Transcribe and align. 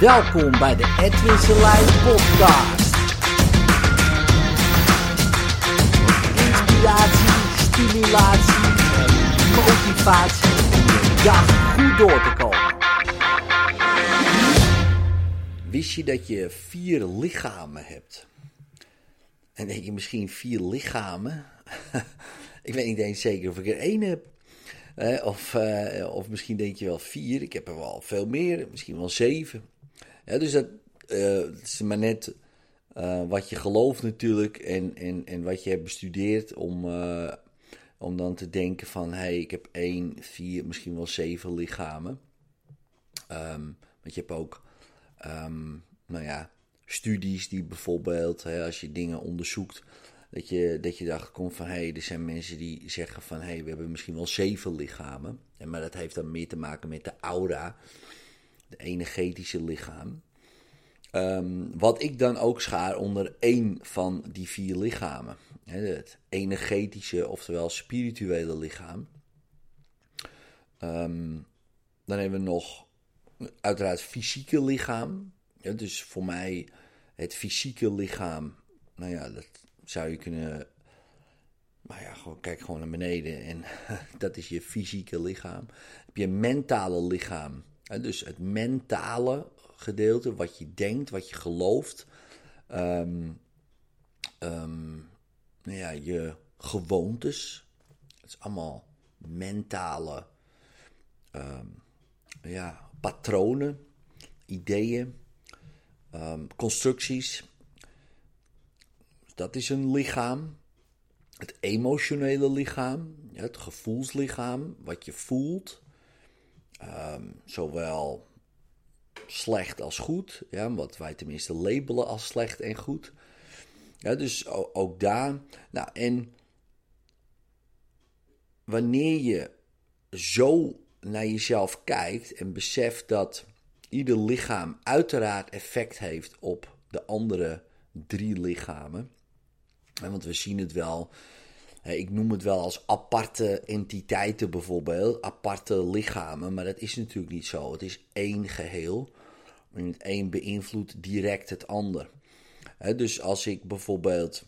Welkom 0.00 0.50
bij 0.50 0.76
de 0.76 0.96
Edwin 1.00 1.38
Selijn 1.38 1.84
podcast. 1.84 2.94
Inspiratie, 6.36 7.28
stimulatie 7.56 8.64
en 8.96 9.10
motivatie 9.54 10.50
om 11.10 11.24
dag 11.24 11.74
goed 11.74 11.98
door 11.98 12.22
te 12.22 12.32
komen. 12.38 12.76
Wist 15.70 15.92
je 15.92 16.04
dat 16.04 16.26
je 16.26 16.50
vier 16.50 17.04
lichamen 17.04 17.84
hebt? 17.84 18.26
En 19.52 19.66
denk 19.66 19.84
je 19.84 19.92
misschien 19.92 20.28
vier 20.28 20.60
lichamen? 20.60 21.44
ik 22.62 22.74
weet 22.74 22.86
niet 22.86 22.98
eens 22.98 23.20
zeker 23.20 23.50
of 23.50 23.58
ik 23.58 23.66
er 23.66 23.78
één 23.78 24.00
heb. 24.00 24.26
Eh, 24.94 25.26
of, 25.26 25.54
eh, 25.54 26.14
of 26.14 26.28
misschien 26.28 26.56
denk 26.56 26.76
je 26.76 26.84
wel 26.84 26.98
vier. 26.98 27.42
Ik 27.42 27.52
heb 27.52 27.68
er 27.68 27.76
wel 27.76 28.00
veel 28.04 28.26
meer. 28.26 28.66
Misschien 28.70 28.96
wel 28.96 29.08
zeven. 29.08 29.64
Dus 30.24 30.52
dat 30.52 30.66
eh, 31.06 31.62
is 31.62 31.80
maar 31.80 31.98
net 31.98 32.34
eh, 32.92 33.28
wat 33.28 33.48
je 33.48 33.56
gelooft 33.56 34.02
natuurlijk. 34.02 34.56
En, 34.56 34.96
en, 34.96 35.26
en 35.26 35.42
wat 35.42 35.64
je 35.64 35.70
hebt 35.70 35.82
bestudeerd. 35.82 36.54
Om, 36.54 36.84
eh, 36.84 37.32
om 37.98 38.16
dan 38.16 38.34
te 38.34 38.50
denken 38.50 38.86
van... 38.86 39.12
Hé, 39.12 39.18
hey, 39.18 39.38
ik 39.38 39.50
heb 39.50 39.68
één, 39.72 40.16
vier, 40.20 40.66
misschien 40.66 40.94
wel 40.94 41.06
zeven 41.06 41.54
lichamen. 41.54 42.20
Ehm, 43.28 43.64
want 44.02 44.14
je 44.14 44.20
hebt 44.20 44.32
ook... 44.32 44.62
ehm, 45.18 45.70
nou 46.06 46.24
ja, 46.24 46.50
studies 46.84 47.48
die 47.48 47.62
bijvoorbeeld... 47.62 48.42
Hè, 48.42 48.64
als 48.64 48.80
je 48.80 48.92
dingen 48.92 49.20
onderzoekt 49.20 49.82
dat 50.30 50.48
je, 50.48 50.78
dat 50.80 50.98
je 50.98 51.04
erachter 51.04 51.30
komt 51.30 51.54
van, 51.54 51.66
hé, 51.66 51.72
hey, 51.72 51.94
er 51.94 52.02
zijn 52.02 52.24
mensen 52.24 52.58
die 52.58 52.82
zeggen 52.86 53.22
van, 53.22 53.40
hé, 53.40 53.46
hey, 53.46 53.62
we 53.62 53.68
hebben 53.68 53.90
misschien 53.90 54.14
wel 54.14 54.26
zeven 54.26 54.74
lichamen. 54.74 55.40
En, 55.56 55.70
maar 55.70 55.80
dat 55.80 55.94
heeft 55.94 56.14
dan 56.14 56.30
meer 56.30 56.48
te 56.48 56.56
maken 56.56 56.88
met 56.88 57.04
de 57.04 57.12
aura, 57.20 57.76
de 58.70 58.76
energetische 58.76 59.62
lichaam. 59.62 60.22
Ehm, 61.10 61.78
wat 61.78 62.02
ik 62.02 62.18
dan 62.18 62.36
ook 62.36 62.60
schaar 62.60 62.96
onder 62.96 63.36
één 63.38 63.78
van 63.82 64.24
die 64.32 64.48
vier 64.48 64.76
lichamen. 64.76 65.36
Het 65.64 66.18
energetische, 66.28 67.28
oftewel 67.28 67.70
spirituele 67.70 68.56
lichaam. 68.58 69.08
Ehm, 70.78 71.38
dan 72.04 72.18
hebben 72.18 72.40
we 72.40 72.50
nog 72.50 72.86
uiteraard 73.60 74.00
fysieke 74.00 74.62
lichaam. 74.62 75.32
Dus 75.74 76.02
voor 76.02 76.24
mij 76.24 76.68
het 77.14 77.34
fysieke 77.34 77.92
lichaam, 77.92 78.54
nou 78.94 79.10
ja, 79.10 79.28
dat 79.30 79.48
zou 79.84 80.08
je 80.08 80.16
kunnen. 80.16 80.66
Maar 81.82 82.02
ja, 82.02 82.14
gewoon, 82.14 82.40
kijk 82.40 82.60
gewoon 82.60 82.80
naar 82.80 82.90
beneden 82.90 83.42
en 83.42 83.64
dat 84.18 84.36
is 84.36 84.48
je 84.48 84.60
fysieke 84.60 85.20
lichaam. 85.20 85.66
Heb 86.06 86.16
je 86.16 86.28
mentale 86.28 87.02
lichaam. 87.02 87.64
Dus 88.00 88.20
het 88.20 88.38
mentale 88.38 89.46
gedeelte, 89.76 90.34
wat 90.34 90.58
je 90.58 90.74
denkt, 90.74 91.10
wat 91.10 91.28
je 91.28 91.34
gelooft. 91.34 92.06
Um, 92.72 93.40
um, 94.38 95.08
nou 95.62 95.78
ja, 95.78 95.90
je 95.90 96.34
gewoontes. 96.58 97.68
Het 98.20 98.28
is 98.30 98.38
allemaal 98.38 98.86
mentale 99.16 100.26
um, 101.32 101.82
ja, 102.42 102.90
patronen, 103.00 103.86
ideeën, 104.46 105.14
constructies 106.56 107.50
dat 109.40 109.56
is 109.56 109.68
een 109.68 109.90
lichaam. 109.90 110.58
Het 111.36 111.56
emotionele 111.60 112.50
lichaam, 112.50 113.14
het 113.32 113.56
gevoelslichaam, 113.56 114.76
wat 114.84 115.04
je 115.04 115.12
voelt. 115.12 115.79
Um, 116.82 117.40
zowel 117.44 118.26
slecht 119.26 119.80
als 119.80 119.98
goed, 119.98 120.42
ja, 120.50 120.74
wat 120.74 120.96
wij 120.96 121.14
tenminste 121.14 121.54
labelen 121.54 122.06
als 122.06 122.26
slecht 122.26 122.60
en 122.60 122.74
goed. 122.74 123.12
Ja, 123.98 124.14
dus 124.14 124.46
ook 124.72 125.00
daar. 125.00 125.40
Nou, 125.70 125.88
en 125.92 126.34
wanneer 128.64 129.20
je 129.20 129.50
zo 130.10 130.80
naar 131.00 131.26
jezelf 131.26 131.84
kijkt 131.84 132.32
en 132.32 132.52
beseft 132.52 133.08
dat 133.08 133.44
ieder 133.88 134.18
lichaam 134.18 134.78
uiteraard 134.82 135.50
effect 135.50 135.98
heeft 135.98 136.36
op 136.38 136.76
de 136.90 137.04
andere 137.04 137.62
drie 137.92 138.40
lichamen 138.40 139.10
want 140.08 140.24
we 140.24 140.32
zien 140.32 140.58
het 140.58 140.72
wel, 140.72 141.10
ik 141.82 142.10
noem 142.10 142.30
het 142.30 142.42
wel 142.42 142.60
als 142.60 142.82
aparte 142.86 143.60
entiteiten 143.60 144.50
bijvoorbeeld, 144.50 145.22
aparte 145.22 145.86
lichamen, 145.86 146.54
maar 146.54 146.64
dat 146.64 146.78
is 146.78 146.96
natuurlijk 146.96 147.32
niet 147.32 147.46
zo. 147.46 147.72
Het 147.72 147.82
is 147.82 148.06
één 148.12 148.48
geheel 148.48 149.12
en 149.74 149.86
het 149.86 149.96
een 149.98 150.30
beïnvloedt 150.30 151.02
direct 151.02 151.50
het 151.50 151.66
ander. 151.66 152.10
Dus 152.96 153.20
als 153.20 153.46
ik 153.46 153.62
bijvoorbeeld 153.62 154.44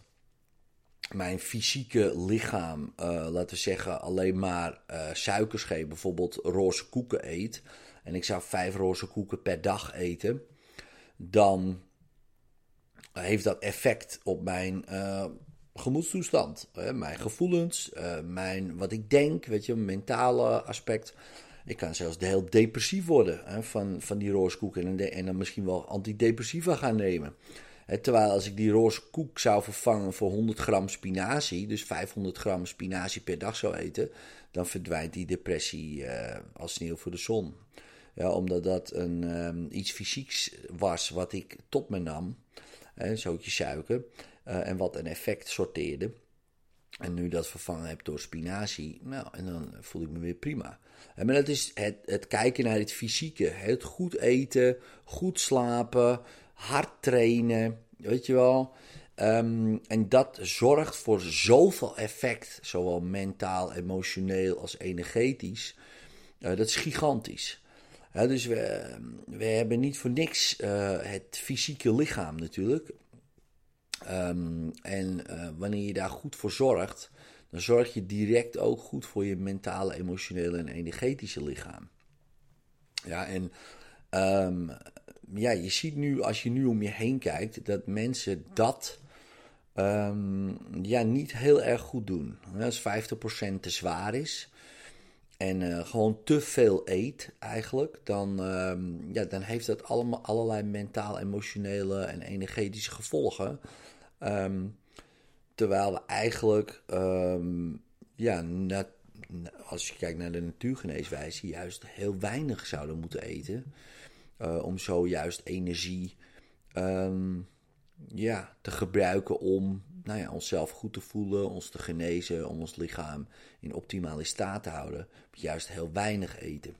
mijn 1.14 1.38
fysieke 1.38 2.20
lichaam, 2.20 2.92
uh, 3.00 3.26
laten 3.30 3.54
we 3.54 3.56
zeggen, 3.56 4.00
alleen 4.00 4.38
maar 4.38 4.80
uh, 4.90 5.08
suikers 5.12 5.64
geef, 5.64 5.86
bijvoorbeeld 5.86 6.34
roze 6.34 6.88
koeken 6.88 7.30
eet, 7.30 7.62
en 8.04 8.14
ik 8.14 8.24
zou 8.24 8.42
vijf 8.42 8.74
roze 8.74 9.06
koeken 9.06 9.42
per 9.42 9.60
dag 9.60 9.94
eten, 9.94 10.42
dan 11.16 11.82
heeft 13.12 13.44
dat 13.44 13.58
effect 13.58 14.20
op 14.22 14.42
mijn 14.42 14.84
uh, 14.90 15.24
gemoedstoestand. 15.74 16.68
Hè? 16.72 16.92
Mijn 16.92 17.18
gevoelens, 17.18 17.90
uh, 17.96 18.20
mijn, 18.24 18.76
wat 18.76 18.92
ik 18.92 19.10
denk, 19.10 19.44
weet 19.44 19.66
je, 19.66 19.74
mentale 19.74 20.62
aspect. 20.62 21.14
Ik 21.64 21.76
kan 21.76 21.94
zelfs 21.94 22.16
heel 22.18 22.50
depressief 22.50 23.06
worden 23.06 23.40
hè, 23.44 23.62
van, 23.62 23.96
van 24.00 24.18
die 24.18 24.30
rooskoek 24.30 24.76
en, 24.76 25.24
dan 25.24 25.36
misschien 25.36 25.64
wel 25.64 25.88
antidepressiva 25.88 26.74
gaan 26.74 26.96
nemen. 26.96 27.34
Hè, 27.86 27.98
terwijl 27.98 28.30
als 28.30 28.46
ik 28.46 28.56
die 28.56 28.70
rooskoek 28.70 29.38
zou 29.38 29.62
vervangen 29.62 30.12
voor 30.12 30.30
100 30.30 30.58
gram 30.58 30.88
spinazie, 30.88 31.66
dus 31.66 31.84
500 31.84 32.38
gram 32.38 32.66
spinazie 32.66 33.22
per 33.22 33.38
dag 33.38 33.56
zou 33.56 33.74
eten, 33.74 34.10
dan 34.50 34.66
verdwijnt 34.66 35.12
die 35.12 35.26
depressie 35.26 36.02
uh, 36.02 36.36
als 36.52 36.72
sneeuw 36.72 36.96
voor 36.96 37.10
de 37.10 37.16
zon. 37.16 37.54
Ja, 38.14 38.30
omdat 38.30 38.64
dat 38.64 38.92
een, 38.94 39.22
um, 39.22 39.68
iets 39.70 39.92
fysieks 39.92 40.54
was 40.76 41.08
wat 41.08 41.32
ik 41.32 41.56
tot 41.68 41.88
me 41.88 41.98
nam 41.98 42.36
een 42.94 43.18
zootje 43.18 43.50
suiker, 43.50 44.04
uh, 44.48 44.68
en 44.68 44.76
wat 44.76 44.96
een 44.96 45.06
effect 45.06 45.48
sorteerde. 45.48 46.12
En 46.98 47.14
nu 47.14 47.28
dat 47.28 47.46
vervangen 47.48 47.88
heb 47.88 48.04
door 48.04 48.20
spinazie, 48.20 49.00
nou, 49.02 49.26
en 49.32 49.46
dan 49.46 49.74
voel 49.80 50.02
ik 50.02 50.10
me 50.10 50.18
weer 50.18 50.34
prima. 50.34 50.78
En 51.14 51.26
maar 51.26 51.34
dat 51.34 51.48
is 51.48 51.70
het, 51.74 51.96
het 52.04 52.26
kijken 52.26 52.64
naar 52.64 52.78
het 52.78 52.92
fysieke, 52.92 53.44
het 53.44 53.82
goed 53.82 54.18
eten, 54.18 54.76
goed 55.04 55.40
slapen, 55.40 56.20
hard 56.52 56.90
trainen, 57.00 57.84
weet 57.96 58.26
je 58.26 58.32
wel. 58.32 58.74
Um, 59.16 59.80
en 59.86 60.08
dat 60.08 60.38
zorgt 60.42 60.96
voor 60.96 61.20
zoveel 61.20 61.96
effect, 61.96 62.58
zowel 62.62 63.00
mentaal, 63.00 63.72
emotioneel 63.72 64.58
als 64.58 64.78
energetisch. 64.78 65.76
Uh, 66.38 66.48
dat 66.48 66.66
is 66.66 66.76
gigantisch. 66.76 67.62
Dus 68.12 68.46
we, 68.46 68.90
we 69.26 69.44
hebben 69.44 69.80
niet 69.80 69.98
voor 69.98 70.10
niks 70.10 70.56
het 71.02 71.26
fysieke 71.30 71.94
lichaam 71.94 72.36
natuurlijk. 72.36 72.90
Um, 74.10 74.70
en 74.82 75.22
uh, 75.30 75.48
wanneer 75.56 75.86
je 75.86 75.92
daar 75.92 76.10
goed 76.10 76.36
voor 76.36 76.50
zorgt, 76.50 77.10
dan 77.50 77.60
zorg 77.60 77.94
je 77.94 78.06
direct 78.06 78.58
ook 78.58 78.80
goed 78.80 79.06
voor 79.06 79.24
je 79.24 79.36
mentale, 79.36 79.94
emotionele 79.94 80.58
en 80.58 80.68
energetische 80.68 81.44
lichaam. 81.44 81.88
Ja, 83.04 83.26
en 83.26 83.52
um, 84.10 84.70
ja, 85.34 85.50
je 85.50 85.70
ziet 85.70 85.96
nu, 85.96 86.22
als 86.22 86.42
je 86.42 86.50
nu 86.50 86.64
om 86.64 86.82
je 86.82 86.90
heen 86.90 87.18
kijkt, 87.18 87.66
dat 87.66 87.86
mensen 87.86 88.44
dat 88.54 88.98
um, 89.74 90.58
ja, 90.82 91.02
niet 91.02 91.36
heel 91.36 91.62
erg 91.62 91.80
goed 91.80 92.06
doen. 92.06 92.38
Als 92.60 92.80
50% 92.80 92.82
te 93.60 93.70
zwaar 93.70 94.14
is, 94.14 94.50
en 95.36 95.60
uh, 95.60 95.86
gewoon 95.86 96.18
te 96.24 96.40
veel 96.40 96.82
eet 96.84 97.30
eigenlijk, 97.38 98.00
dan, 98.04 98.36
ja, 99.12 99.24
dan 99.24 99.40
heeft 99.40 99.66
dat 99.66 99.84
allemaal 99.84 100.20
allerlei 100.22 100.62
mentaal, 100.62 101.18
emotionele 101.18 102.02
en 102.02 102.22
energetische 102.22 102.90
gevolgen. 102.90 103.60
Um, 104.24 104.78
terwijl 105.54 105.92
we 105.92 106.00
eigenlijk, 106.06 106.82
um, 106.86 107.82
ja, 108.14 108.44
als 109.64 109.88
je 109.88 109.96
kijkt 109.96 110.18
naar 110.18 110.32
de 110.32 110.42
natuurgeneeswijze, 110.42 111.46
juist 111.46 111.86
heel 111.86 112.18
weinig 112.18 112.66
zouden 112.66 112.98
moeten 112.98 113.22
eten. 113.22 113.72
Uh, 114.38 114.64
om 114.64 114.78
zo 114.78 115.06
juist 115.06 115.40
energie 115.44 116.16
ja, 118.08 118.56
te 118.60 118.70
gebruiken 118.70 119.38
om 119.38 119.82
nou 120.04 120.18
ja, 120.18 120.30
onszelf 120.30 120.70
goed 120.70 120.92
te 120.92 121.00
voelen, 121.00 121.50
ons 121.50 121.68
te 121.68 121.78
genezen, 121.78 122.48
om 122.48 122.60
ons 122.60 122.76
lichaam 122.76 123.26
in 123.60 123.74
optimale 123.74 124.24
staat 124.24 124.62
te 124.62 124.68
houden. 124.68 125.08
Juist 125.32 125.68
heel 125.68 125.92
weinig 125.92 126.38
eten. 126.38 126.76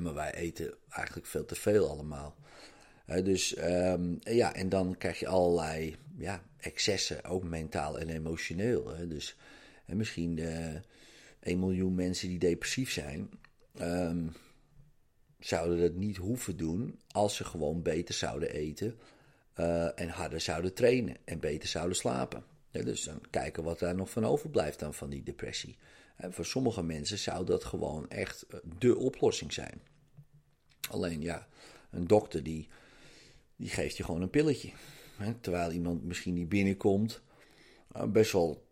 Maar 0.00 0.14
wij 0.14 0.34
eten 0.34 0.74
eigenlijk 0.88 1.26
veel 1.26 1.44
te 1.44 1.54
veel 1.54 1.88
allemaal. 1.88 2.36
Dus 3.06 3.58
um, 3.58 4.18
ja, 4.20 4.54
en 4.54 4.68
dan 4.68 4.96
krijg 4.98 5.18
je 5.18 5.26
allerlei 5.26 5.96
ja, 6.16 6.42
excessen, 6.58 7.24
ook 7.24 7.42
mentaal 7.42 7.98
en 7.98 8.08
emotioneel. 8.08 8.88
Hè. 8.88 9.08
Dus 9.08 9.36
en 9.86 9.96
misschien 9.96 10.36
uh, 10.36 10.74
1 11.40 11.58
miljoen 11.58 11.94
mensen 11.94 12.28
die 12.28 12.38
depressief 12.38 12.92
zijn. 12.92 13.30
Um, 13.80 14.32
zouden 15.44 15.80
dat 15.80 15.94
niet 15.94 16.16
hoeven 16.16 16.56
doen 16.56 17.00
als 17.08 17.36
ze 17.36 17.44
gewoon 17.44 17.82
beter 17.82 18.14
zouden 18.14 18.50
eten 18.50 18.98
eh, 19.52 20.00
en 20.00 20.08
harder 20.08 20.40
zouden 20.40 20.74
trainen 20.74 21.16
en 21.24 21.40
beter 21.40 21.68
zouden 21.68 21.96
slapen. 21.96 22.44
dus 22.70 23.04
dan 23.04 23.20
kijken 23.30 23.64
wat 23.64 23.78
daar 23.78 23.94
nog 23.94 24.10
van 24.10 24.24
overblijft 24.24 24.78
dan 24.78 24.94
van 24.94 25.10
die 25.10 25.22
depressie. 25.22 25.76
En 26.16 26.32
voor 26.32 26.44
sommige 26.44 26.82
mensen 26.82 27.18
zou 27.18 27.46
dat 27.46 27.64
gewoon 27.64 28.08
echt 28.08 28.42
eh, 28.42 28.58
de 28.78 28.96
oplossing 28.96 29.52
zijn. 29.52 29.80
Alleen 30.90 31.20
ja, 31.20 31.48
een 31.90 32.06
dokter 32.06 32.42
die, 32.42 32.68
die 33.56 33.68
geeft 33.68 33.96
je 33.96 34.04
gewoon 34.04 34.22
een 34.22 34.30
pilletje. 34.30 34.70
terwijl 35.40 35.72
iemand 35.72 36.04
misschien 36.04 36.34
die 36.34 36.46
binnenkomt, 36.46 37.22
uh, 37.96 38.04
best 38.04 38.32
wel 38.32 38.66